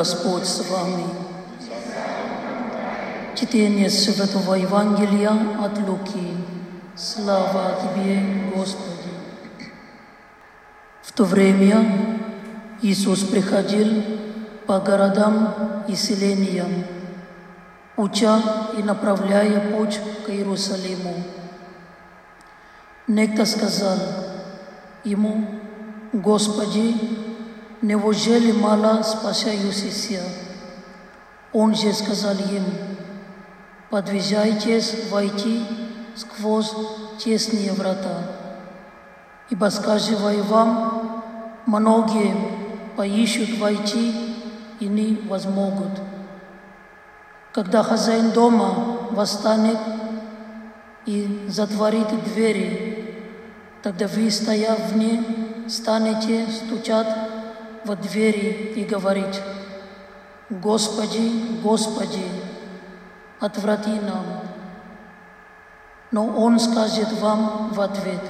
Господь 0.00 0.46
с 0.46 0.66
вами. 0.70 1.04
Чтение 3.36 3.90
Святого 3.90 4.54
Евангелия 4.54 5.30
от 5.62 5.76
Луки. 5.86 6.36
Слава 6.96 7.76
Тебе, 7.82 8.22
Господи. 8.54 9.12
В 11.02 11.12
то 11.12 11.24
время 11.24 12.18
Иисус 12.80 13.24
приходил 13.24 14.02
по 14.66 14.80
городам 14.80 15.84
и 15.86 15.94
селениям, 15.94 16.86
уча 17.98 18.40
и 18.78 18.82
направляя 18.82 19.76
путь 19.76 20.00
к 20.24 20.30
Иерусалиму. 20.30 21.14
Некто 23.06 23.44
сказал 23.44 23.98
ему, 25.04 25.60
Господи, 26.14 26.94
неужели 27.82 28.52
мало 28.52 29.02
спасающихся? 29.02 30.22
Он 31.52 31.74
же 31.74 31.92
сказал 31.92 32.34
им, 32.34 32.64
подвизайтесь 33.90 35.10
войти 35.10 35.64
сквозь 36.14 36.72
тесные 37.18 37.72
врата. 37.72 38.22
Ибо, 39.50 39.68
сказываю 39.70 40.44
вам, 40.44 41.24
многие 41.66 42.34
поищут 42.96 43.58
войти 43.58 44.36
и 44.78 44.86
не 44.86 45.16
возмогут. 45.28 46.00
Когда 47.52 47.82
хозяин 47.82 48.30
дома 48.30 49.08
восстанет 49.10 49.78
и 51.04 51.46
затворит 51.48 52.06
двери, 52.24 53.26
тогда 53.82 54.06
вы, 54.06 54.30
стоя 54.30 54.76
вне, 54.92 55.24
станете 55.68 56.46
стучать 56.46 57.08
во 57.84 57.96
двери 57.96 58.72
и 58.76 58.84
говорить, 58.84 59.40
«Господи, 60.48 61.60
Господи, 61.62 62.24
отврати 63.40 64.00
нам». 64.00 64.24
Но 66.10 66.26
Он 66.26 66.58
скажет 66.58 67.12
вам 67.20 67.70
в 67.72 67.80
ответ, 67.80 68.20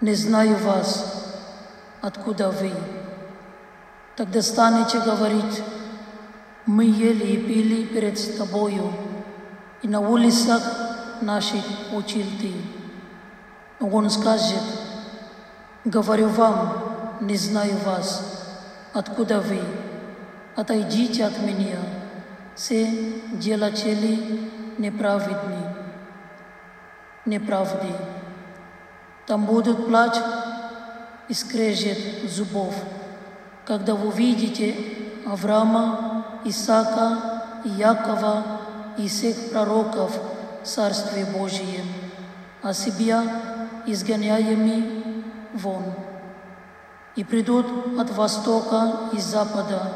«Не 0.00 0.14
знаю 0.14 0.56
вас, 0.56 1.36
откуда 2.00 2.50
вы». 2.50 2.72
Тогда 4.16 4.40
станете 4.40 5.00
говорить, 5.00 5.62
«Мы 6.64 6.84
ели 6.84 7.24
и 7.24 7.36
пили 7.36 7.84
перед 7.84 8.38
Тобою, 8.38 8.92
и 9.82 9.88
на 9.88 10.00
улицах 10.00 10.62
наших 11.20 11.62
учил 11.92 12.26
Ты». 12.40 12.54
Но 13.78 13.88
Он 13.88 14.08
скажет, 14.08 14.62
«Говорю 15.84 16.28
вам, 16.28 16.85
не 17.20 17.36
знаю 17.36 17.76
вас, 17.84 18.44
откуда 18.92 19.40
вы, 19.40 19.60
отойдите 20.54 21.24
от 21.24 21.38
меня, 21.40 21.78
все 22.54 23.20
делатели 23.32 24.50
неправедны, 24.78 25.74
неправды. 27.24 27.92
Там 29.26 29.44
будут 29.44 29.86
плач 29.86 30.14
и 31.28 31.34
скрежет 31.34 32.30
зубов, 32.30 32.74
когда 33.64 33.94
вы 33.94 34.08
увидите 34.08 34.74
Авраама, 35.26 36.40
Исаака 36.44 37.42
и 37.64 37.68
Якова 37.70 38.44
и 38.96 39.08
всех 39.08 39.50
пророков 39.50 40.12
Царстве 40.64 41.24
Божьем, 41.26 41.86
а 42.62 42.72
себя 42.72 43.22
изгоняемыми 43.86 45.24
вон. 45.54 45.84
И 47.16 47.24
придут 47.24 47.66
от 47.98 48.10
востока 48.10 49.10
и 49.12 49.18
запада, 49.18 49.92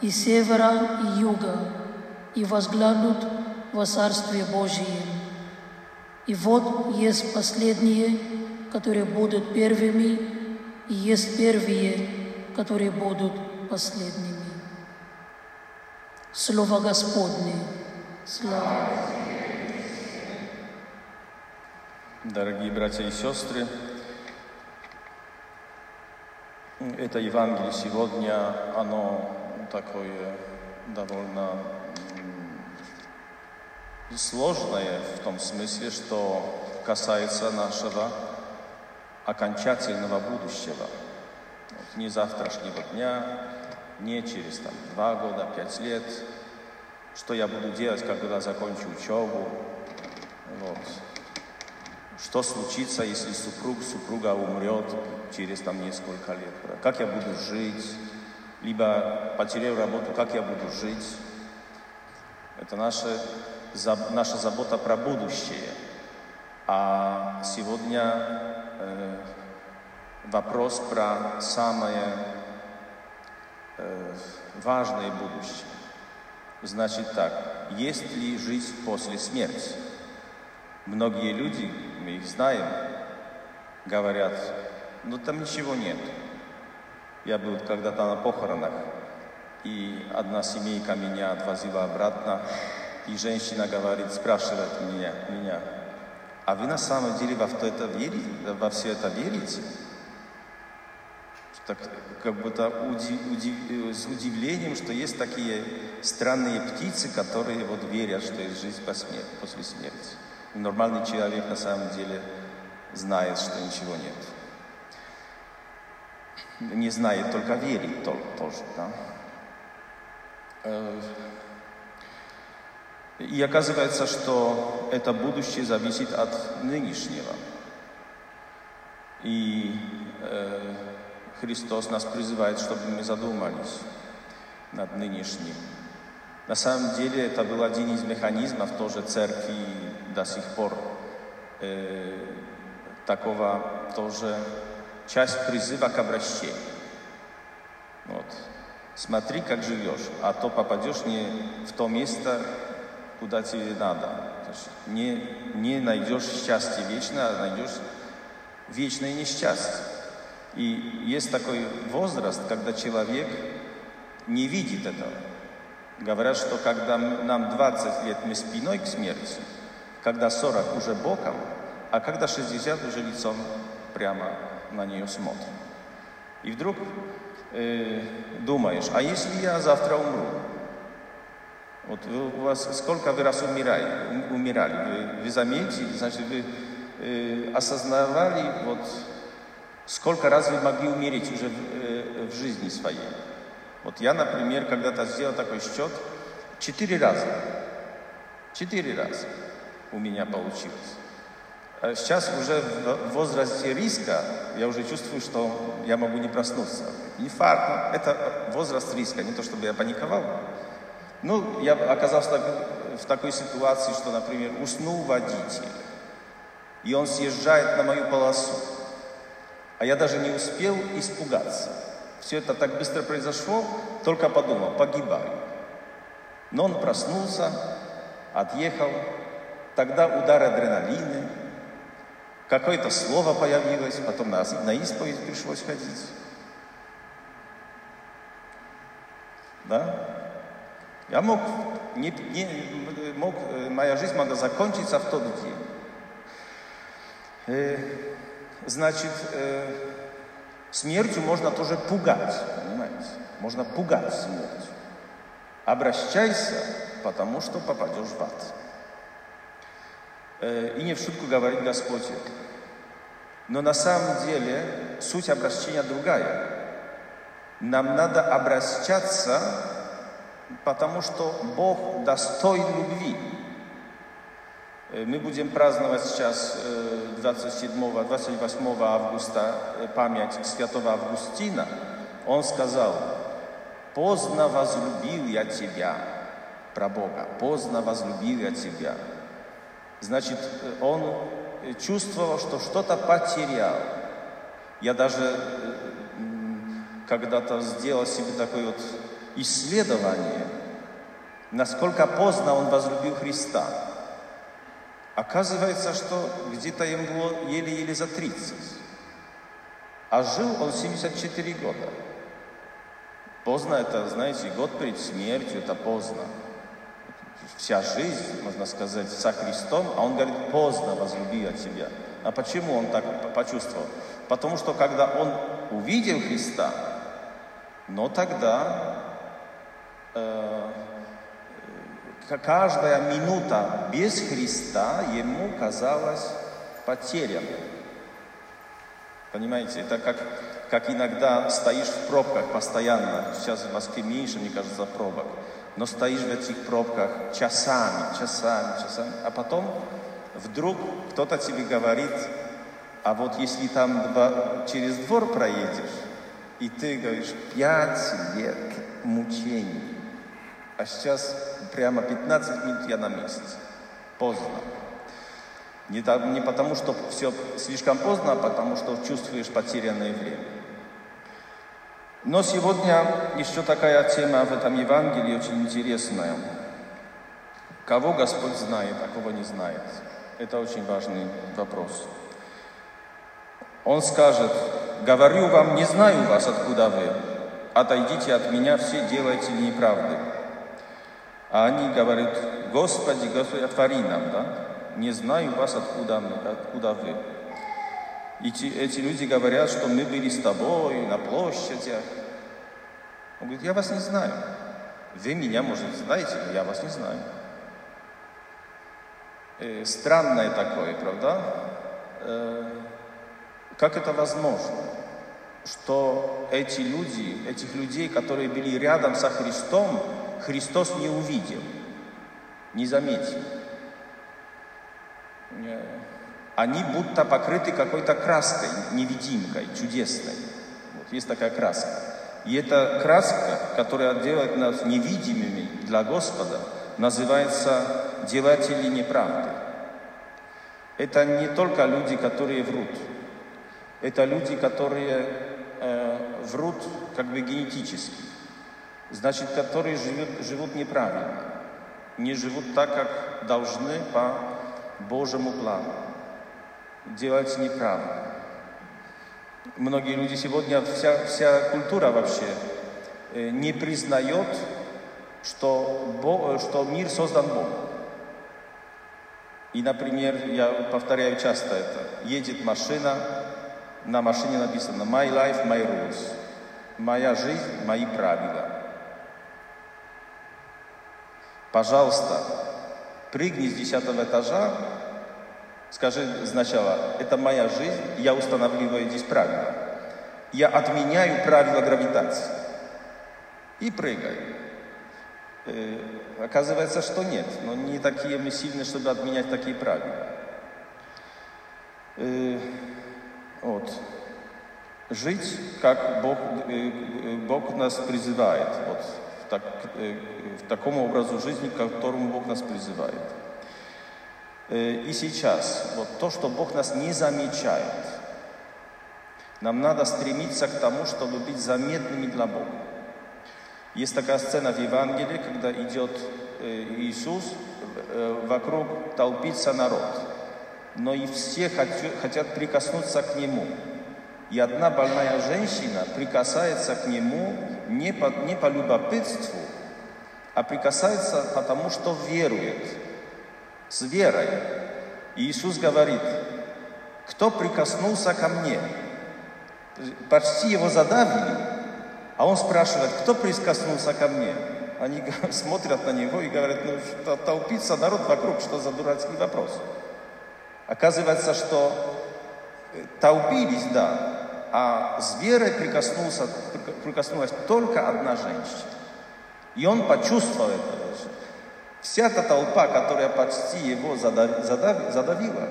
и 0.00 0.10
севера 0.10 1.00
и 1.04 1.20
юга, 1.20 1.56
и 2.34 2.44
возглянут 2.44 3.16
во 3.72 3.86
Царствие 3.86 4.44
Божие. 4.44 5.02
И 6.26 6.34
вот 6.34 6.96
есть 6.96 7.32
последние, 7.32 8.18
которые 8.72 9.04
будут 9.04 9.54
первыми, 9.54 10.18
и 10.88 10.94
есть 10.94 11.36
первые, 11.36 12.08
которые 12.54 12.90
будут 12.90 13.32
последними. 13.70 14.36
Слово 16.32 16.80
Господне. 16.80 17.54
Слава. 18.24 18.88
Дорогие 22.24 22.70
братья 22.70 23.04
и 23.04 23.10
сестры, 23.10 23.66
это 26.80 27.18
Евангелие 27.18 27.72
сегодня, 27.72 28.54
оно 28.76 29.30
такое 29.72 30.36
довольно 30.88 31.50
сложное 34.16 35.00
в 35.16 35.24
том 35.24 35.38
смысле, 35.38 35.90
что 35.90 36.42
касается 36.84 37.50
нашего 37.50 38.10
окончательного 39.26 40.20
будущего. 40.20 40.86
Вот, 41.70 41.96
не 41.96 42.08
завтрашнего 42.08 42.82
дня, 42.92 43.24
не 44.00 44.22
через 44.22 44.58
там, 44.60 44.72
два 44.94 45.16
года, 45.16 45.48
пять 45.54 45.80
лет, 45.80 46.04
что 47.14 47.34
я 47.34 47.48
буду 47.48 47.70
делать, 47.72 48.06
когда 48.06 48.40
закончу 48.40 48.88
учебу, 48.96 49.48
вот. 50.60 50.78
Что 52.22 52.42
случится, 52.42 53.04
если 53.04 53.32
супруг, 53.32 53.78
супруга 53.82 54.34
умрет 54.34 54.86
через 55.36 55.60
там 55.60 55.80
несколько 55.82 56.32
лет, 56.32 56.54
как 56.82 57.00
я 57.00 57.06
буду 57.06 57.34
жить, 57.38 57.94
либо 58.62 59.34
потеряю 59.38 59.76
работу, 59.76 60.12
как 60.14 60.34
я 60.34 60.42
буду 60.42 60.70
жить. 60.72 61.16
Это 62.60 62.76
наша, 62.76 63.20
наша 64.10 64.36
забота 64.36 64.78
про 64.78 64.96
будущее. 64.96 65.70
А 66.66 67.42
сегодня 67.44 68.12
э, 68.80 69.16
вопрос 70.26 70.80
про 70.90 71.40
самое 71.40 72.14
э, 73.78 74.12
важное 74.62 75.10
будущее. 75.12 75.64
Значит 76.62 77.12
так, 77.14 77.32
есть 77.76 78.14
ли 78.16 78.36
жизнь 78.36 78.74
после 78.84 79.18
смерти? 79.18 79.70
Многие 80.88 81.32
люди, 81.32 81.70
мы 82.02 82.12
их 82.12 82.26
знаем, 82.26 82.64
говорят, 83.84 84.32
ну 85.04 85.18
там 85.18 85.40
ничего 85.40 85.74
нет. 85.74 85.98
Я 87.24 87.38
был 87.38 87.58
когда-то 87.58 88.06
на 88.06 88.16
похоронах, 88.16 88.72
и 89.64 90.06
одна 90.14 90.42
семейка 90.42 90.94
меня 90.94 91.32
отвозила 91.32 91.84
обратно, 91.84 92.40
и 93.06 93.16
женщина 93.18 93.66
говорит, 93.68 94.10
спрашивает 94.12 94.80
меня, 94.80 95.12
меня 95.28 95.60
а 96.48 96.54
вы 96.54 96.66
на 96.66 96.78
самом 96.78 97.18
деле 97.18 97.34
во, 97.34 97.44
это 97.44 97.84
верите, 97.84 98.24
во 98.58 98.70
все 98.70 98.92
это 98.92 99.08
верите? 99.08 99.60
Так, 101.66 101.76
как 102.22 102.32
будто 102.40 102.70
удив, 102.70 103.20
удив, 103.30 103.94
с 103.94 104.06
удивлением, 104.06 104.74
что 104.74 104.90
есть 104.90 105.18
такие 105.18 105.62
странные 106.00 106.62
птицы, 106.62 107.10
которые 107.14 107.66
вот 107.66 107.84
верят, 107.90 108.22
что 108.22 108.40
есть 108.40 108.62
жизнь 108.62 108.80
после 108.82 109.62
смерти. 109.62 110.16
Нормальный 110.54 111.04
человек 111.04 111.48
на 111.48 111.56
самом 111.56 111.90
деле 111.90 112.20
знает, 112.94 113.38
что 113.38 113.60
ничего 113.60 113.94
нет. 113.96 114.14
Не 116.60 116.90
знает, 116.90 117.30
только 117.30 117.54
верит 117.54 118.02
тоже. 118.02 118.64
Да? 118.76 118.90
И 123.18 123.42
оказывается, 123.42 124.06
что 124.06 124.88
это 124.92 125.12
будущее 125.12 125.64
зависит 125.64 126.12
от 126.12 126.62
нынешнего. 126.62 127.34
И 129.22 129.76
э, 130.20 130.74
Христос 131.40 131.90
нас 131.90 132.04
призывает, 132.04 132.60
чтобы 132.60 132.88
мы 132.88 133.02
задумались 133.02 133.80
над 134.72 134.96
нынешним. 134.96 135.54
На 136.46 136.54
самом 136.54 136.94
деле 136.94 137.26
это 137.26 137.42
был 137.42 137.62
один 137.64 137.92
из 137.94 138.02
механизмов 138.04 138.76
тоже 138.78 139.02
церкви 139.02 139.54
до 140.18 140.24
сих 140.24 140.42
пор 140.56 140.76
э, 141.60 142.26
такого 143.06 143.62
тоже 143.94 144.36
часть 145.06 145.46
призыва 145.46 145.88
к 145.88 145.96
обращению. 145.96 146.56
Вот. 148.06 148.24
Смотри, 148.96 149.40
как 149.40 149.62
живешь, 149.62 150.08
а 150.20 150.32
то 150.32 150.50
попадешь 150.50 151.04
не 151.06 151.28
в 151.68 151.72
то 151.72 151.86
место, 151.86 152.40
куда 153.20 153.44
тебе 153.44 153.74
надо. 153.78 154.08
Не, 154.88 155.24
не 155.54 155.78
найдешь 155.78 156.24
счастье 156.24 156.82
вечное, 156.88 157.28
а 157.28 157.38
найдешь 157.38 157.76
вечное 158.70 159.12
несчастье. 159.12 159.84
И 160.56 161.04
есть 161.06 161.30
такой 161.30 161.64
возраст, 161.92 162.40
когда 162.48 162.72
человек 162.72 163.28
не 164.26 164.48
видит 164.48 164.84
этого. 164.84 165.12
Говорят, 166.00 166.36
что 166.36 166.58
когда 166.58 166.98
нам 166.98 167.50
20 167.50 168.04
лет 168.06 168.18
мы 168.24 168.34
спиной 168.34 168.78
к 168.78 168.86
смерти, 168.86 169.36
когда 170.02 170.30
40 170.30 170.76
уже 170.76 170.94
боком, 170.94 171.34
а 171.90 172.00
когда 172.00 172.28
60 172.28 172.84
уже 172.86 173.00
лицом 173.00 173.36
прямо 173.94 174.32
на 174.72 174.86
нее 174.86 175.08
смотрим. 175.08 175.52
И 176.42 176.52
вдруг 176.52 176.76
э, 177.52 178.02
думаешь, 178.40 178.86
а 178.92 179.02
если 179.02 179.42
я 179.42 179.58
завтра 179.60 179.96
умру? 179.96 180.26
Вот 181.86 182.00
у 182.06 182.42
вас 182.42 182.78
сколько 182.78 183.12
вы 183.12 183.22
раз 183.22 183.42
умирали? 183.42 184.28
умирали? 184.30 184.74
Вы, 184.74 185.22
вы 185.22 185.30
заметили, 185.30 185.90
значит, 185.96 186.20
вы 186.28 186.44
э, 187.00 187.52
осознавали, 187.54 188.64
вот, 188.64 188.78
сколько 189.86 190.28
раз 190.28 190.50
вы 190.50 190.60
могли 190.60 190.88
умереть 190.88 191.32
уже 191.32 191.48
в, 191.48 191.52
э, 191.82 192.28
в 192.30 192.34
жизни 192.34 192.68
своей? 192.68 192.98
Вот 193.84 194.00
я, 194.00 194.12
например, 194.12 194.66
когда-то 194.66 195.06
сделал 195.06 195.32
такой 195.32 195.60
счет, 195.60 195.90
четыре 196.58 196.98
раза. 196.98 197.26
Четыре 198.52 198.94
раза 198.94 199.26
у 199.92 199.98
меня 199.98 200.26
получилось. 200.26 200.96
А 201.80 201.94
сейчас 201.94 202.30
уже 202.40 202.60
в 202.60 203.12
возрасте 203.12 203.72
риска 203.72 204.22
я 204.56 204.66
уже 204.66 204.82
чувствую, 204.82 205.20
что 205.20 205.76
я 205.86 205.96
могу 205.96 206.18
не 206.18 206.28
проснуться. 206.28 206.84
Инфаркт, 207.18 207.94
это 207.94 208.50
возраст 208.52 208.94
риска, 208.94 209.22
не 209.22 209.32
то 209.32 209.42
чтобы 209.42 209.66
я 209.66 209.74
паниковал. 209.74 210.24
Ну, 211.22 211.60
я 211.60 211.74
оказался 211.74 212.40
в 213.00 213.04
такой 213.06 213.30
ситуации, 213.32 213.92
что, 213.92 214.10
например, 214.10 214.52
уснул 214.60 215.02
водитель, 215.02 215.68
и 216.84 216.94
он 216.94 217.06
съезжает 217.06 217.76
на 217.76 217.84
мою 217.84 218.06
полосу, 218.06 218.54
а 219.78 219.84
я 219.84 219.94
даже 219.94 220.18
не 220.18 220.30
успел 220.30 220.76
испугаться. 220.96 221.70
Все 222.20 222.38
это 222.38 222.54
так 222.54 222.76
быстро 222.78 223.02
произошло, 223.02 223.64
только 224.04 224.28
подумал, 224.28 224.72
погибаю. 224.72 225.30
Но 226.50 226.64
он 226.64 226.80
проснулся, 226.80 227.52
отъехал, 228.32 228.90
тогда 229.78 230.08
удар 230.08 230.42
адреналина, 230.42 231.28
какое-то 232.48 232.90
слово 232.90 233.32
появилось, 233.32 233.94
потом 234.04 234.28
на, 234.30 234.42
на 234.64 234.74
исповедь 234.74 235.24
пришлось 235.24 235.62
ходить. 235.62 236.08
Да? 239.66 239.94
Я 241.08 241.22
мог, 241.22 241.38
не, 241.94 242.10
не, 242.10 243.12
мог, 243.16 243.36
моя 243.70 243.96
жизнь 243.96 244.16
могла 244.16 244.34
закончиться 244.34 244.98
в 244.98 245.10
тот 245.10 245.22
день. 245.42 245.54
Э, 247.46 247.78
значит, 248.66 249.12
э, 249.34 249.92
Смертью 250.72 251.22
можно 251.22 251.52
тоже 251.52 251.76
пугать, 251.76 252.34
понимаете? 252.56 253.06
Можно 253.38 253.64
пугать 253.64 254.12
смертью. 254.12 254.72
Обращайся, 255.64 256.62
потому 257.04 257.40
что 257.40 257.60
попадешь 257.60 258.08
в 258.08 258.22
ад. 258.22 258.67
Э, 260.40 260.76
и 260.78 260.82
не 260.84 260.94
в 260.94 261.00
шутку 261.00 261.26
говорит 261.26 261.64
Господь. 261.64 262.06
Но 263.48 263.60
на 263.60 263.74
самом 263.74 264.24
деле 264.26 264.62
суть 265.00 265.28
обращения 265.28 265.82
другая. 265.82 266.50
Нам 267.60 267.96
надо 267.96 268.22
обращаться, 268.22 269.40
потому 270.64 271.02
что 271.02 271.34
Бог 271.56 272.04
достоин 272.04 272.66
любви. 272.76 273.16
Э, 274.92 275.04
мы 275.04 275.18
будем 275.18 275.48
праздновать 275.48 276.04
сейчас 276.04 276.58
27-28 277.20 278.80
э, 278.80 278.84
августа 278.84 279.54
память 279.96 280.46
святого 280.46 280.92
Августина. 280.92 281.66
Он 282.26 282.44
сказал, 282.44 282.94
поздно 283.94 284.46
возлюбил 284.46 285.26
я 285.26 285.44
тебя, 285.46 285.96
про 286.74 286.88
Бога, 286.88 287.26
поздно 287.40 287.80
возлюбил 287.80 288.38
я 288.38 288.52
тебя. 288.52 288.94
Значит, 290.00 290.38
он 290.80 291.28
чувствовал, 291.80 292.38
что 292.38 292.58
что-то 292.60 292.96
потерял. 292.96 293.76
Я 294.80 294.94
даже 294.94 295.38
когда-то 297.08 297.60
сделал 297.60 298.06
себе 298.06 298.32
такое 298.36 298.66
вот 298.66 298.80
исследование, 299.34 300.46
насколько 301.50 302.06
поздно 302.06 302.54
он 302.54 302.68
возлюбил 302.68 303.14
Христа. 303.16 303.64
Оказывается, 305.14 305.94
что 305.94 306.30
где-то 306.52 306.84
ему 306.84 307.06
было 307.06 307.48
еле-еле 307.48 307.94
за 307.94 308.06
30. 308.06 308.54
А 310.10 310.22
жил 310.22 310.62
он 310.62 310.72
74 310.72 311.54
года. 311.54 311.88
Поздно 313.44 313.74
это, 313.74 314.08
знаете, 314.08 314.50
год 314.50 314.78
перед 314.78 314.98
смертью, 314.98 315.58
это 315.58 315.74
поздно. 315.74 316.22
Вся 317.58 317.82
жизнь, 317.82 318.40
можно 318.44 318.66
сказать, 318.66 319.10
со 319.10 319.32
Христом, 319.32 319.84
а 319.96 320.02
он 320.04 320.14
говорит, 320.14 320.52
поздно 320.52 320.94
возлюбил 320.94 321.48
от 321.48 321.56
тебя. 321.56 321.88
А 322.22 322.30
почему 322.30 322.78
он 322.78 322.86
так 322.86 323.34
почувствовал? 323.34 323.84
Потому 324.28 324.56
что 324.56 324.74
когда 324.74 325.06
он 325.06 325.32
увидел 325.76 326.20
Христа, 326.20 326.70
но 327.88 328.08
тогда 328.08 329.02
э, 330.14 330.70
каждая 332.44 333.12
минута 333.12 333.88
без 333.92 334.20
Христа 334.28 335.02
ему 335.12 335.50
казалась 335.58 336.30
потерянной. 336.86 337.56
Понимаете, 339.32 339.80
это 339.80 339.98
как, 339.98 340.16
как 340.70 340.90
иногда 340.90 341.50
стоишь 341.50 341.88
в 341.88 342.06
пробках 342.06 342.52
постоянно. 342.52 343.34
Сейчас 343.34 343.64
в 343.64 343.72
Москве 343.72 344.04
меньше, 344.04 344.38
мне 344.38 344.48
кажется, 344.48 344.86
пробок. 344.86 345.26
Но 345.78 345.86
стоишь 345.86 346.22
в 346.22 346.30
этих 346.32 346.56
пробках 346.66 347.08
часами, 347.38 348.18
часами, 348.18 348.82
часами. 348.82 349.12
А 349.24 349.30
потом 349.30 349.64
вдруг 350.34 350.76
кто-то 351.12 351.38
тебе 351.38 351.62
говорит, 351.62 352.10
а 353.04 353.14
вот 353.14 353.38
если 353.38 353.68
там 353.68 354.12
два, 354.12 354.66
через 354.66 354.96
двор 354.96 355.32
проедешь, 355.32 355.94
и 356.58 356.68
ты 356.68 356.98
говоришь, 356.98 357.32
пять 357.54 358.12
лет 358.34 358.56
мучений, 359.04 359.80
а 360.78 360.84
сейчас 360.84 361.36
прямо 361.72 362.02
15 362.02 362.64
минут 362.64 362.88
я 362.88 362.96
на 362.96 363.08
месте. 363.08 363.40
Поздно. 364.18 364.48
Не, 365.90 366.02
не 366.32 366.40
потому, 366.40 366.74
что 366.74 366.96
все 367.10 367.32
слишком 367.56 367.98
поздно, 367.98 368.32
а 368.32 368.36
потому, 368.36 368.74
что 368.74 368.98
чувствуешь 369.06 369.46
потерянное 369.46 370.12
время. 370.12 370.57
Но 372.28 372.42
сегодня 372.42 373.06
еще 373.38 373.62
такая 373.62 374.06
тема 374.10 374.44
в 374.44 374.52
этом 374.52 374.78
Евангелии 374.78 375.38
очень 375.38 375.62
интересная. 375.62 376.34
Кого 377.86 378.12
Господь 378.12 378.54
знает, 378.54 378.96
а 379.02 379.08
кого 379.14 379.30
не 379.30 379.42
знает. 379.44 379.80
Это 380.36 380.60
очень 380.60 380.84
важный 380.84 381.26
вопрос. 381.56 382.06
Он 383.86 384.02
скажет, 384.02 384.52
говорю 385.06 385.48
вам, 385.48 385.74
не 385.74 385.84
знаю 385.84 386.28
вас, 386.28 386.46
откуда 386.46 386.90
вы. 386.90 387.10
Отойдите 387.72 388.34
от 388.34 388.52
меня, 388.52 388.76
все 388.76 389.08
делайте 389.08 389.50
неправды. 389.52 390.18
А 391.50 391.64
они 391.64 391.94
говорят, 391.94 392.36
Господи, 392.74 393.28
Господи, 393.28 393.64
отвори 393.64 394.02
нам, 394.02 394.30
да? 394.30 394.44
Не 394.96 395.12
знаю 395.12 395.54
вас, 395.54 395.74
откуда, 395.74 396.22
откуда 396.44 396.92
вы. 396.92 397.16
И 398.40 398.50
эти, 398.50 399.00
люди 399.00 399.24
говорят, 399.24 399.68
что 399.68 399.88
мы 399.88 400.04
были 400.04 400.28
с 400.28 400.40
тобой 400.40 401.06
на 401.06 401.18
площадях. 401.18 402.02
Он 403.40 403.48
говорит, 403.48 403.64
я 403.64 403.72
вас 403.72 403.90
не 403.90 403.98
знаю. 403.98 404.32
Вы 405.16 405.34
меня, 405.34 405.62
может, 405.62 405.86
знаете, 405.96 406.36
но 406.46 406.52
я 406.52 406.62
вас 406.62 406.82
не 406.82 406.88
знаю. 406.88 407.18
Э, 409.58 409.84
странное 409.84 410.50
такое, 410.50 410.94
правда? 410.94 411.42
Э, 412.20 412.70
как 413.76 413.96
это 413.96 414.12
возможно? 414.12 414.76
Что 415.64 416.48
эти 416.52 416.80
люди, 416.80 417.48
этих 417.48 417.74
людей, 417.74 418.08
которые 418.08 418.48
были 418.48 418.78
рядом 418.78 419.16
со 419.16 419.30
Христом, 419.30 420.00
Христос 420.42 420.94
не 420.96 421.08
увидел, 421.08 421.62
не 422.74 422.86
заметил. 422.86 423.42
Они 426.58 426.82
будто 426.82 427.24
покрыты 427.24 427.70
какой-то 427.70 428.16
краской, 428.16 428.68
невидимкой, 428.90 429.68
чудесной. 429.78 430.34
Вот 430.94 431.06
есть 431.12 431.28
такая 431.28 431.50
краска. 431.50 431.88
И 432.44 432.56
эта 432.56 432.98
краска, 433.00 433.60
которая 433.76 434.14
делает 434.14 434.56
нас 434.56 434.84
невидимыми 434.84 435.68
для 435.82 436.02
Господа, 436.02 436.58
называется 436.96 438.06
делатели 438.28 438.88
неправды. 438.88 439.50
Это 440.96 441.24
не 441.24 441.46
только 441.46 441.84
люди, 441.84 442.16
которые 442.16 442.64
врут. 442.64 442.90
Это 444.00 444.24
люди, 444.24 444.56
которые 444.56 445.26
э, 445.80 446.42
врут 446.42 446.82
как 447.14 447.26
бы 447.26 447.40
генетически. 447.40 448.24
Значит, 449.12 449.50
которые 449.50 449.96
живут, 449.96 450.44
живут 450.44 450.74
неправильно. 450.74 451.40
Не 452.16 452.34
живут 452.34 452.74
так, 452.74 452.96
как 452.96 453.46
должны 453.46 454.00
по 454.12 454.34
Божьему 455.08 455.52
плану. 455.52 455.94
Делать 457.16 457.56
неправильно. 457.58 458.28
Многие 459.76 460.14
люди 460.14 460.34
сегодня, 460.34 460.82
вся, 460.82 461.24
вся 461.24 461.70
культура 461.70 462.10
вообще 462.10 462.46
э, 463.34 463.50
не 463.50 463.72
признает, 463.72 464.46
что, 465.42 466.16
Бог, 466.22 466.60
что 466.60 466.84
мир 466.84 467.08
создан 467.08 467.46
Богом. 467.46 467.88
И, 469.72 469.82
например, 469.82 470.48
я 470.48 470.68
повторяю 470.90 471.38
часто 471.38 471.76
это, 471.76 472.00
едет 472.24 472.64
машина, 472.64 473.16
на 474.04 474.22
машине 474.22 474.58
написано 474.58 475.02
«My 475.02 475.28
life, 475.30 475.66
my 475.66 475.86
rules». 475.86 476.32
Моя 476.98 477.36
жизнь, 477.36 477.84
мои 477.86 478.06
правила. 478.06 478.82
Пожалуйста, 481.70 482.42
прыгни 483.30 483.68
с 483.68 483.74
десятого 483.74 484.24
этажа, 484.24 484.72
скажи 485.90 486.46
сначала, 486.46 487.16
это 487.18 487.36
моя 487.36 487.68
жизнь, 487.68 488.00
я 488.18 488.34
устанавливаю 488.34 489.08
здесь 489.08 489.22
правила. 489.22 489.74
Я 490.52 490.68
отменяю 490.68 491.44
правила 491.44 491.80
гравитации. 491.80 492.50
И 493.80 493.90
прыгай. 493.90 494.36
Э, 495.66 495.98
оказывается, 496.40 497.02
что 497.02 497.22
нет, 497.22 497.46
но 497.64 497.74
не 497.74 497.98
такие 497.98 498.38
мы 498.38 498.50
сильные, 498.50 498.84
чтобы 498.84 499.10
отменять 499.10 499.50
такие 499.50 499.74
правила. 499.74 500.26
Э, 502.16 502.58
вот. 503.60 503.92
Жить, 505.10 505.58
как 505.82 506.22
Бог, 506.22 506.38
э, 506.68 506.90
Бог 507.46 507.74
нас 507.76 507.94
призывает, 507.94 508.68
вот, 508.88 509.04
так, 509.50 509.62
в 509.94 510.68
таком 510.68 510.98
образу 510.98 511.38
жизни, 511.38 511.68
к 511.68 511.76
которому 511.76 512.28
Бог 512.32 512.46
нас 512.46 512.62
призывает. 512.62 513.20
И 514.70 515.12
сейчас, 515.14 515.94
вот 515.96 516.08
то, 516.18 516.30
что 516.30 516.48
Бог 516.48 516.74
нас 516.74 516.94
не 516.94 517.12
замечает, 517.12 518.04
нам 519.60 519.80
надо 519.80 520.04
стремиться 520.04 520.68
к 520.68 520.78
тому, 520.78 521.06
чтобы 521.06 521.38
быть 521.38 521.58
заметными 521.58 522.26
для 522.26 522.46
Бога. 522.46 522.70
Есть 523.94 524.14
такая 524.14 524.38
сцена 524.38 524.72
в 524.72 524.78
Евангелии, 524.78 525.38
когда 525.38 525.72
идет 525.72 526.12
э, 526.60 526.84
Иисус, 526.98 527.54
э, 528.12 528.44
вокруг 528.46 529.16
толпится 529.16 529.72
народ, 529.72 530.04
но 530.94 531.14
и 531.14 531.26
все 531.26 531.68
хотят 531.68 532.54
прикоснуться 532.54 533.22
к 533.22 533.34
Нему. 533.36 533.66
И 534.50 534.60
одна 534.60 534.90
больная 534.90 535.40
женщина 535.40 536.04
прикасается 536.14 536.94
к 536.94 537.08
Нему 537.08 537.56
не 537.88 538.12
по, 538.12 538.26
не 538.46 538.54
по 538.54 538.66
любопытству, 538.66 539.58
а 540.54 540.62
прикасается 540.62 541.50
потому, 541.54 541.90
что 541.90 542.16
верует, 542.28 542.76
с 543.88 544.02
верой. 544.02 544.48
И 545.36 545.46
Иисус 545.46 545.78
говорит, 545.78 546.20
кто 547.28 547.50
прикоснулся 547.50 548.34
ко 548.34 548.48
мне? 548.48 548.78
Почти 550.28 550.68
его 550.68 550.88
задавили, 550.88 551.56
а 552.36 552.46
он 552.46 552.56
спрашивает, 552.56 553.10
кто 553.22 553.34
прикоснулся 553.34 554.14
ко 554.14 554.28
мне? 554.28 554.54
Они 555.00 555.22
смотрят 555.50 556.04
на 556.06 556.10
него 556.10 556.40
и 556.40 556.48
говорят, 556.48 556.84
ну, 556.84 556.98
что 557.22 557.36
толпится 557.36 557.96
народ 557.96 558.26
вокруг, 558.28 558.60
что 558.60 558.78
за 558.78 558.92
дурацкий 558.92 559.36
вопрос? 559.36 559.70
Оказывается, 560.86 561.54
что 561.54 561.92
э, 562.94 563.04
толпились, 563.20 563.84
да, 563.92 564.38
а 564.72 565.20
с 565.20 565.40
верой 565.40 565.72
прикоснулся, 565.72 566.46
прикоснулась 567.04 567.52
только 567.66 568.08
одна 568.08 568.36
женщина. 568.36 568.82
И 569.76 569.86
он 569.86 570.06
почувствовал 570.06 570.70
это. 570.70 570.98
Вся 572.00 572.26
эта 572.26 572.42
толпа, 572.42 572.86
которая 572.86 573.28
почти 573.28 573.78
его 573.78 574.16
задавила, 574.16 575.68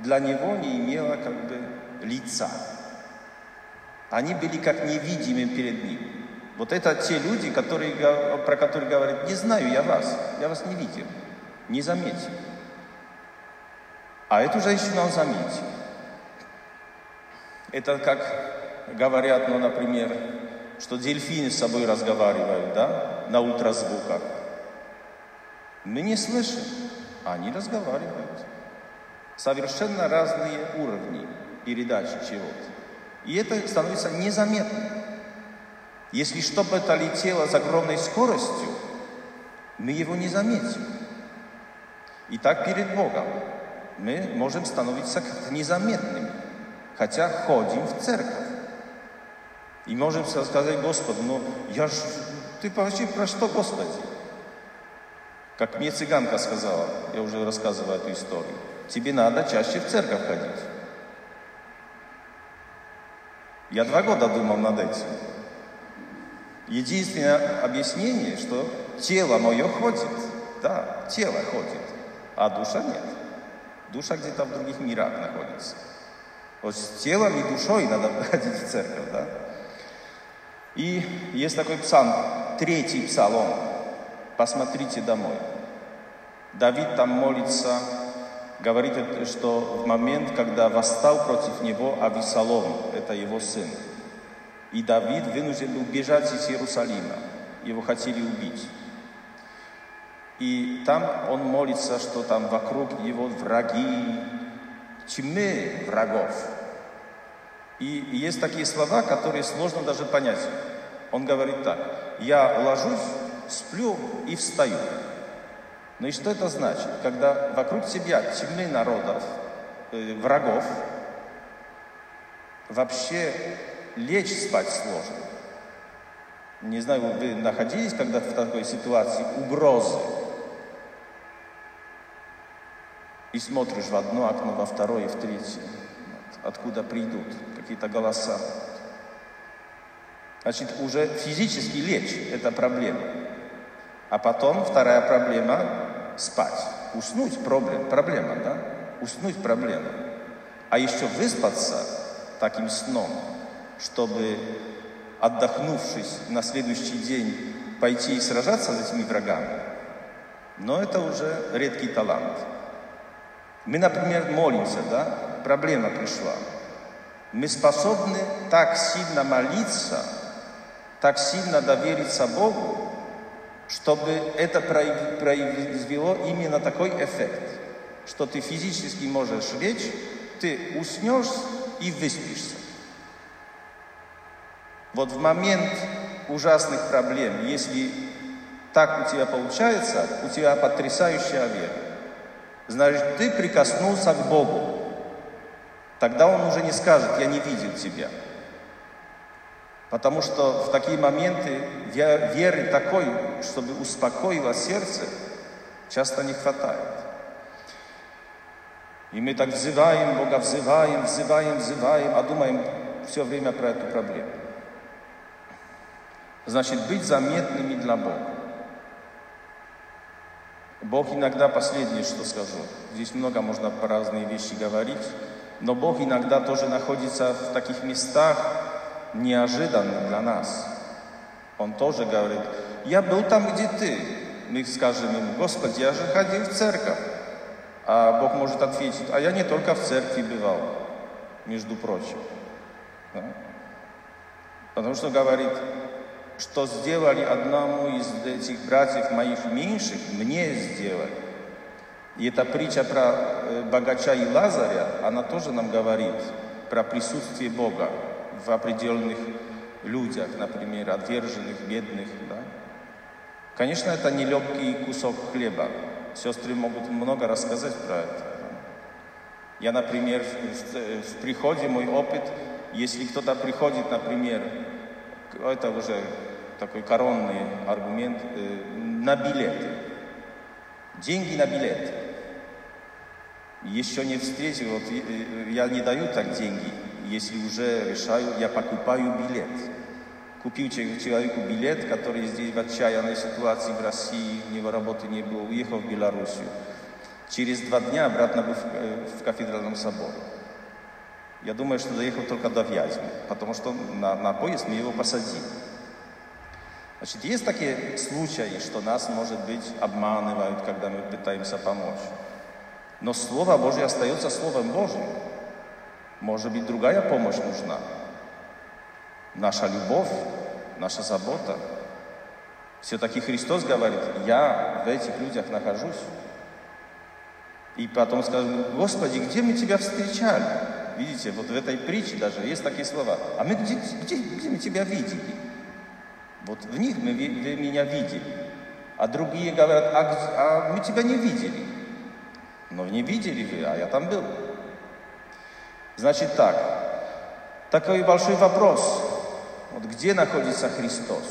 для 0.00 0.18
него 0.18 0.56
не 0.56 0.76
имела 0.78 1.16
как 1.16 1.34
бы 1.46 1.58
лица. 2.02 2.48
Они 4.10 4.34
были 4.34 4.58
как 4.58 4.84
невидимы 4.84 5.46
перед 5.46 5.84
ним. 5.84 5.98
Вот 6.56 6.72
это 6.72 6.94
те 6.94 7.18
люди, 7.18 7.50
которые, 7.50 7.94
про 8.38 8.56
которые 8.56 8.90
говорят, 8.90 9.28
не 9.28 9.34
знаю 9.34 9.70
я 9.70 9.82
вас, 9.82 10.18
я 10.40 10.48
вас 10.48 10.64
не 10.66 10.74
видел, 10.74 11.06
не 11.68 11.82
заметил. 11.82 12.30
А 14.28 14.42
эту 14.42 14.60
женщину 14.60 15.02
он 15.02 15.10
заметил. 15.10 15.64
Это 17.70 17.98
как 17.98 18.96
говорят, 18.96 19.48
ну, 19.48 19.58
например, 19.58 20.10
что 20.80 20.96
дельфины 20.96 21.50
с 21.50 21.58
собой 21.58 21.86
разговаривают, 21.86 22.74
да, 22.74 23.24
на 23.30 23.40
ультразвуках. 23.40 24.22
Мы 25.84 26.02
не 26.02 26.16
слышим, 26.16 26.62
а 27.24 27.34
они 27.34 27.50
разговаривают. 27.50 28.44
Совершенно 29.36 30.08
разные 30.08 30.58
уровни 30.76 31.26
передачи 31.64 32.18
чего-то. 32.28 32.64
И 33.24 33.36
это 33.36 33.66
становится 33.68 34.10
незаметным. 34.10 34.82
Если 36.12 36.40
что-то 36.40 36.94
летело 36.94 37.46
с 37.46 37.54
огромной 37.54 37.98
скоростью, 37.98 38.68
мы 39.76 39.92
его 39.92 40.16
не 40.16 40.28
заметим. 40.28 40.84
И 42.30 42.38
так 42.38 42.64
перед 42.64 42.94
Богом 42.94 43.26
мы 43.98 44.32
можем 44.34 44.64
становиться 44.64 45.20
как-то 45.20 45.52
незаметными, 45.52 46.30
хотя 46.96 47.28
ходим 47.28 47.86
в 47.86 48.00
церковь. 48.00 48.46
И 49.86 49.96
можем 49.96 50.24
сказать 50.26 50.80
Господу, 50.80 51.22
ну 51.22 51.40
я 51.70 51.88
ж, 51.88 51.92
ты 52.60 52.70
почти 52.70 53.06
про 53.06 53.26
что, 53.26 53.48
Господи? 53.48 53.90
Как 55.58 55.80
мне 55.80 55.90
цыганка 55.90 56.38
сказала, 56.38 56.88
я 57.14 57.20
уже 57.20 57.44
рассказывал 57.44 57.94
эту 57.94 58.12
историю, 58.12 58.54
тебе 58.88 59.12
надо 59.12 59.42
чаще 59.42 59.80
в 59.80 59.88
церковь 59.88 60.24
ходить. 60.24 60.62
Я 63.70 63.84
два 63.84 64.02
года 64.02 64.28
думал 64.28 64.56
над 64.56 64.78
этим. 64.78 65.06
Единственное 66.68 67.60
объяснение, 67.62 68.36
что 68.36 68.70
тело 69.00 69.38
мое 69.38 69.66
ходит. 69.66 70.08
Да, 70.62 71.06
тело 71.10 71.40
ходит, 71.50 71.82
а 72.36 72.50
душа 72.50 72.82
нет. 72.82 73.04
Душа 73.92 74.16
где-то 74.16 74.44
в 74.44 74.50
других 74.50 74.78
мирах 74.78 75.12
находится. 75.18 75.74
Вот 76.62 76.76
с 76.76 77.02
телом 77.02 77.36
и 77.36 77.50
душой 77.50 77.86
надо 77.88 78.10
ходить 78.30 78.54
в 78.54 78.68
церковь, 78.68 79.10
да? 79.12 79.26
И 80.76 81.04
есть 81.34 81.56
такой 81.56 81.78
псалм, 81.78 82.12
третий 82.58 83.06
псалом. 83.06 83.67
Посмотрите 84.38 85.02
домой. 85.02 85.36
Давид 86.54 86.96
там 86.96 87.10
молится 87.10 87.78
говорит, 88.60 88.94
что 89.28 89.82
в 89.82 89.86
момент, 89.86 90.32
когда 90.34 90.68
восстал 90.68 91.24
против 91.26 91.60
него 91.60 91.98
Ависалом, 92.00 92.92
это 92.94 93.14
его 93.14 93.40
сын, 93.40 93.68
и 94.72 94.82
Давид 94.82 95.26
вынужден 95.26 95.72
был 95.72 95.82
бежать 95.82 96.32
из 96.32 96.48
Иерусалима, 96.50 97.16
его 97.64 97.82
хотели 97.82 98.20
убить. 98.20 98.68
И 100.38 100.82
там 100.86 101.04
он 101.30 101.40
молится, 101.40 101.98
что 101.98 102.22
там 102.22 102.48
вокруг 102.48 103.00
его 103.04 103.26
враги, 103.26 104.20
тьмы 105.06 105.84
врагов. 105.86 106.30
И 107.80 108.08
есть 108.12 108.40
такие 108.40 108.66
слова, 108.66 109.02
которые 109.02 109.42
сложно 109.42 109.82
даже 109.82 110.04
понять. 110.04 110.38
Он 111.10 111.24
говорит 111.24 111.64
так, 111.64 111.78
я 112.20 112.60
ложусь, 112.60 113.00
сплю 113.48 113.96
и 114.26 114.36
встаю. 114.36 114.78
Ну 115.98 116.06
и 116.06 116.12
что 116.12 116.30
это 116.30 116.48
значит? 116.48 116.88
Когда 117.02 117.50
вокруг 117.50 117.86
тебя 117.86 118.22
тьмы 118.22 118.66
народов, 118.66 119.22
э, 119.92 120.14
врагов, 120.14 120.64
вообще 122.68 123.32
лечь 123.96 124.32
спать 124.32 124.68
сложно. 124.68 125.16
Не 126.62 126.80
знаю, 126.80 127.00
вы 127.00 127.34
находились 127.34 127.94
когда-то 127.94 128.30
в 128.30 128.34
такой 128.34 128.64
ситуации 128.64 129.24
угрозы. 129.36 129.98
И 133.32 133.38
смотришь 133.38 133.86
в 133.86 133.96
одно 133.96 134.28
окно, 134.28 134.52
во 134.52 134.66
второе, 134.66 135.08
в 135.08 135.20
третье. 135.20 135.60
Откуда 136.42 136.82
придут 136.82 137.26
какие-то 137.56 137.88
голоса. 137.88 138.38
Значит, 140.42 140.68
уже 140.80 141.06
физически 141.06 141.76
лечь– 141.78 142.16
это 142.32 142.50
проблема. 142.50 143.00
А 144.10 144.18
потом 144.18 144.64
вторая 144.64 145.02
проблема 145.02 145.60
спать. 146.16 146.64
Уснуть 146.94 147.42
проблем, 147.44 147.88
проблема, 147.88 148.36
да? 148.36 148.56
Уснуть 149.00 149.40
проблема. 149.42 149.90
А 150.70 150.78
еще 150.78 151.06
выспаться 151.06 151.84
таким 152.40 152.68
сном, 152.70 153.10
чтобы 153.78 154.38
отдохнувшись 155.20 156.20
на 156.28 156.42
следующий 156.42 156.98
день, 156.98 157.54
пойти 157.80 158.16
и 158.16 158.20
сражаться 158.20 158.72
с 158.72 158.88
этими 158.88 159.02
врагами, 159.02 159.60
но 160.58 160.82
это 160.82 161.00
уже 161.00 161.50
редкий 161.52 161.88
талант. 161.88 162.38
Мы, 163.66 163.78
например, 163.78 164.30
молимся, 164.32 164.78
да, 164.90 165.06
проблема 165.44 165.90
пришла. 165.90 166.32
Мы 167.32 167.46
способны 167.46 168.18
так 168.50 168.76
сильно 168.76 169.22
молиться, 169.22 170.02
так 171.00 171.18
сильно 171.18 171.60
довериться 171.60 172.26
Богу, 172.26 172.87
чтобы 173.68 174.10
это 174.36 174.60
произвело 174.60 176.16
именно 176.26 176.58
такой 176.58 176.88
эффект, 176.90 177.42
что 178.06 178.26
ты 178.26 178.40
физически 178.40 179.04
можешь 179.04 179.52
лечь, 179.60 179.92
ты 180.40 180.58
уснешь 180.76 181.26
и 181.80 181.90
выспишься. 181.92 182.56
Вот 184.94 185.12
в 185.12 185.18
момент 185.18 185.70
ужасных 186.28 186.88
проблем, 186.88 187.46
если 187.46 187.90
так 188.72 189.06
у 189.06 189.10
тебя 189.10 189.26
получается, 189.26 190.06
у 190.24 190.28
тебя 190.28 190.56
потрясающая 190.56 191.46
вера. 191.46 191.72
Значит, 192.68 193.16
ты 193.18 193.30
прикоснулся 193.30 194.14
к 194.14 194.28
Богу. 194.28 194.78
Тогда 195.98 196.26
Он 196.26 196.46
уже 196.46 196.62
не 196.62 196.72
скажет, 196.72 197.10
я 197.18 197.26
не 197.26 197.40
видел 197.40 197.72
тебя. 197.72 198.08
Потому 199.90 200.20
что 200.20 200.64
в 200.64 200.70
такие 200.70 200.98
моменты 200.98 201.60
веры 201.92 202.68
такой, 202.70 203.06
чтобы 203.42 203.80
успокоило 203.80 204.52
сердце, 204.52 205.02
часто 205.88 206.22
не 206.22 206.34
хватает. 206.34 206.78
И 209.12 209.20
мы 209.20 209.34
так 209.34 209.48
взываем 209.48 210.18
Бога, 210.18 210.38
взываем, 210.38 211.04
взываем, 211.04 211.56
взываем, 211.56 212.12
а 212.14 212.22
думаем 212.22 212.62
все 213.08 213.24
время 213.24 213.52
про 213.52 213.68
эту 213.68 213.86
проблему. 213.86 214.30
Значит, 216.44 216.86
быть 216.88 217.04
заметными 217.04 217.74
для 217.74 217.96
Бога. 217.96 218.34
Бог 220.82 221.12
иногда, 221.12 221.48
последнее, 221.48 222.04
что 222.04 222.24
скажу, 222.24 222.58
здесь 222.94 223.14
много 223.14 223.40
можно 223.40 223.70
по 223.70 223.88
разные 223.88 224.26
вещи 224.26 224.54
говорить, 224.54 224.96
но 225.60 225.74
Бог 225.74 226.00
иногда 226.00 226.40
тоже 226.40 226.68
находится 226.68 227.32
в 227.32 227.52
таких 227.52 227.82
местах, 227.82 228.67
неожиданных 229.14 230.08
для 230.08 230.20
нас. 230.20 230.66
Он 231.58 231.72
тоже 231.72 232.04
говорит, 232.04 232.40
я 232.84 233.02
был 233.02 233.22
там, 233.22 233.52
где 233.52 233.68
ты. 233.68 233.98
Мы 234.50 234.64
скажем 234.64 235.14
ему, 235.14 235.32
Господи, 235.36 235.80
я 235.80 235.92
же 235.92 236.02
ходил 236.06 236.44
в 236.44 236.52
церковь. 236.52 236.98
А 237.84 238.20
Бог 238.20 238.34
может 238.34 238.62
ответить, 238.62 239.06
а 239.12 239.20
я 239.20 239.32
не 239.32 239.44
только 239.44 239.74
в 239.74 239.80
церкви 239.80 240.22
бывал, 240.22 240.58
между 241.46 241.74
прочим. 241.74 242.18
Да? 243.14 243.24
Потому 244.74 244.94
что 244.94 245.10
говорит, 245.10 245.52
что 246.38 246.66
сделали 246.66 247.22
одному 247.22 247.88
из 247.96 248.06
этих 248.24 248.60
братьев 248.66 249.10
моих 249.10 249.44
меньших, 249.46 249.98
мне 250.12 250.54
сделали. 250.54 251.10
И 252.16 252.28
эта 252.28 252.44
притча 252.44 252.84
про 252.84 253.14
э, 253.14 253.62
богача 253.70 254.12
и 254.12 254.30
Лазаря, 254.32 254.86
она 255.02 255.22
тоже 255.22 255.52
нам 255.52 255.70
говорит 255.70 256.14
про 256.68 256.82
присутствие 256.82 257.48
Бога 257.48 257.88
в 258.44 258.50
определенных 258.50 259.18
людях, 259.84 260.28
например, 260.38 260.90
отверженных, 260.90 261.60
бедных. 261.68 262.08
Да? 262.28 262.42
Конечно, 263.56 263.90
это 263.90 264.10
не 264.10 264.24
легкий 264.24 264.74
кусок 264.84 265.16
хлеба. 265.32 265.68
Сестры 266.14 266.54
могут 266.54 266.88
много 266.88 267.26
рассказать 267.26 267.74
про 267.86 267.96
это. 267.96 268.24
Я, 269.60 269.72
например, 269.72 270.22
в, 270.22 271.02
в 271.02 271.16
приходе 271.16 271.68
мой 271.68 271.86
опыт, 271.86 272.22
если 272.72 273.04
кто-то 273.04 273.34
приходит, 273.34 273.90
например, 273.90 274.42
это 275.44 275.70
уже 275.70 276.00
такой 276.58 276.82
коронный 276.82 277.46
аргумент, 277.66 278.20
э, 278.22 278.58
на 278.76 279.16
билеты. 279.16 279.68
Деньги 281.02 281.36
на 281.36 281.46
билеты. 281.46 281.92
Еще 283.64 284.04
не 284.04 284.16
встретил, 284.18 284.70
вот 284.70 284.82
э, 284.90 285.50
я 285.50 285.68
не 285.68 285.80
даю 285.80 286.06
так 286.12 286.32
деньги, 286.32 286.70
если 287.08 287.38
уже 287.44 287.90
решаю, 287.90 288.38
я 288.38 288.48
покупаю 288.48 289.14
билет. 289.18 289.48
Купил 290.42 290.70
человеку 290.70 291.40
билет, 291.40 291.88
который 291.88 292.26
здесь 292.26 292.54
в 292.54 292.58
отчаянной 292.58 293.16
ситуации 293.16 293.72
в 293.72 293.80
России, 293.82 294.42
у 294.50 294.54
него 294.54 294.70
работы 294.70 295.08
не 295.08 295.22
было, 295.22 295.42
уехал 295.42 295.78
в 295.78 295.90
Белоруссию. 295.90 296.48
Через 297.28 297.60
два 297.60 297.80
дня 297.80 298.06
обратно 298.06 298.42
был 298.42 298.54
в, 298.54 298.64
э, 298.72 299.06
в 299.20 299.24
кафедральном 299.24 299.76
соборе. 299.76 300.14
Я 301.42 301.54
думаю, 301.54 301.78
что 301.78 301.94
доехал 301.94 302.22
только 302.22 302.50
до 302.50 302.62
Вязьмы, 302.62 303.08
потому 303.28 303.54
что 303.54 303.72
на, 303.72 304.14
на 304.14 304.32
поезд 304.32 304.66
мы 304.68 304.74
его 304.74 304.92
посадили. 304.92 305.42
Значит, 306.98 307.24
есть 307.24 307.44
такие 307.44 307.96
случаи, 307.96 308.58
что 308.58 308.80
нас, 308.80 309.08
может 309.08 309.38
быть, 309.46 309.64
обманывают, 309.80 310.62
когда 310.62 310.88
мы 310.88 311.00
пытаемся 311.02 311.56
помочь. 311.58 312.00
Но 313.00 313.12
Слово 313.12 313.56
Божье 313.56 313.84
остается 313.84 314.30
Словом 314.30 314.72
Божьим. 314.72 315.04
Может 316.20 316.52
быть, 316.52 316.66
другая 316.66 317.02
помощь 317.02 317.36
нужна. 317.36 317.78
Наша 319.34 319.66
любовь, 319.66 320.10
наша 320.78 321.02
забота. 321.02 321.56
Все-таки 322.80 323.20
Христос 323.20 323.64
говорит, 323.64 324.00
я 324.26 324.82
в 324.84 324.88
этих 324.88 325.18
людях 325.20 325.48
нахожусь. 325.50 326.00
И 327.76 327.86
потом 327.86 328.22
скажем, 328.24 328.64
Господи, 328.76 329.18
где 329.18 329.42
мы 329.42 329.52
Тебя 329.52 329.78
встречали? 329.78 330.44
Видите, 330.96 331.30
вот 331.30 331.46
в 331.46 331.54
этой 331.54 331.76
притче 331.76 332.16
даже 332.16 332.40
есть 332.40 332.64
такие 332.64 332.84
слова. 332.84 333.16
А 333.38 333.44
мы 333.44 333.54
где, 333.54 333.74
где, 334.02 334.16
где 334.16 334.48
мы 334.48 334.56
Тебя 334.58 334.82
видели? 334.82 335.20
Вот 336.44 336.64
в 336.64 336.78
них 336.78 336.96
мы, 336.98 337.12
вы 337.12 337.56
меня 337.56 337.84
видели. 337.84 338.22
А 338.96 339.06
другие 339.06 339.52
говорят, 339.52 339.94
а, 339.94 340.70
а 340.70 340.72
мы 340.72 340.82
Тебя 340.82 341.04
не 341.04 341.14
видели. 341.14 341.64
Но 342.70 342.84
не 342.86 343.02
видели 343.02 343.44
вы, 343.44 343.64
а 343.64 343.76
я 343.76 343.86
там 343.86 344.08
был. 344.08 344.24
Значит 345.98 346.36
так, 346.36 346.56
такой 347.72 348.04
большой 348.04 348.36
вопрос. 348.36 349.02
Вот 349.72 349.82
где 349.82 350.14
находится 350.14 350.68
Христос? 350.68 351.24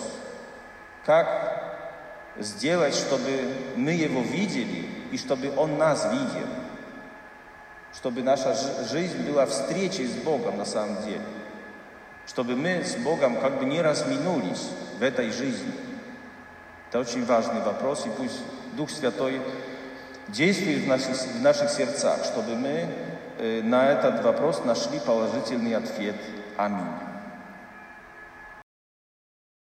Как 1.05 1.87
сделать, 2.37 2.93
чтобы 2.93 3.49
мы 3.77 3.91
Его 3.91 4.21
видели 4.21 4.89
и 5.13 5.17
чтобы 5.17 5.53
Он 5.55 5.77
нас 5.77 6.05
видел? 6.11 6.47
Чтобы 7.93 8.21
наша 8.23 8.55
жизнь 8.91 9.25
была 9.25 9.45
встречей 9.45 10.05
с 10.05 10.15
Богом 10.15 10.57
на 10.57 10.65
самом 10.65 11.01
деле. 11.03 11.21
Чтобы 12.27 12.57
мы 12.57 12.83
с 12.83 12.97
Богом 12.97 13.39
как 13.39 13.59
бы 13.59 13.65
не 13.65 13.81
разминулись 13.81 14.67
в 14.99 15.01
этой 15.01 15.31
жизни. 15.31 15.71
Это 16.89 16.99
очень 16.99 17.25
важный 17.25 17.61
вопрос, 17.61 18.05
и 18.05 18.09
пусть 18.09 18.41
Дух 18.73 18.89
Святой 18.89 19.41
действует 20.27 20.83
в 20.83 20.87
наших, 20.87 21.15
в 21.15 21.41
наших 21.41 21.69
сердцах, 21.69 22.25
чтобы 22.25 22.55
мы 22.55 22.85
на 23.39 23.91
этот 23.91 24.23
вопрос 24.23 24.63
нашли 24.65 24.99
положительный 24.99 25.75
ответ. 25.75 26.15
Аминь. 26.57 27.06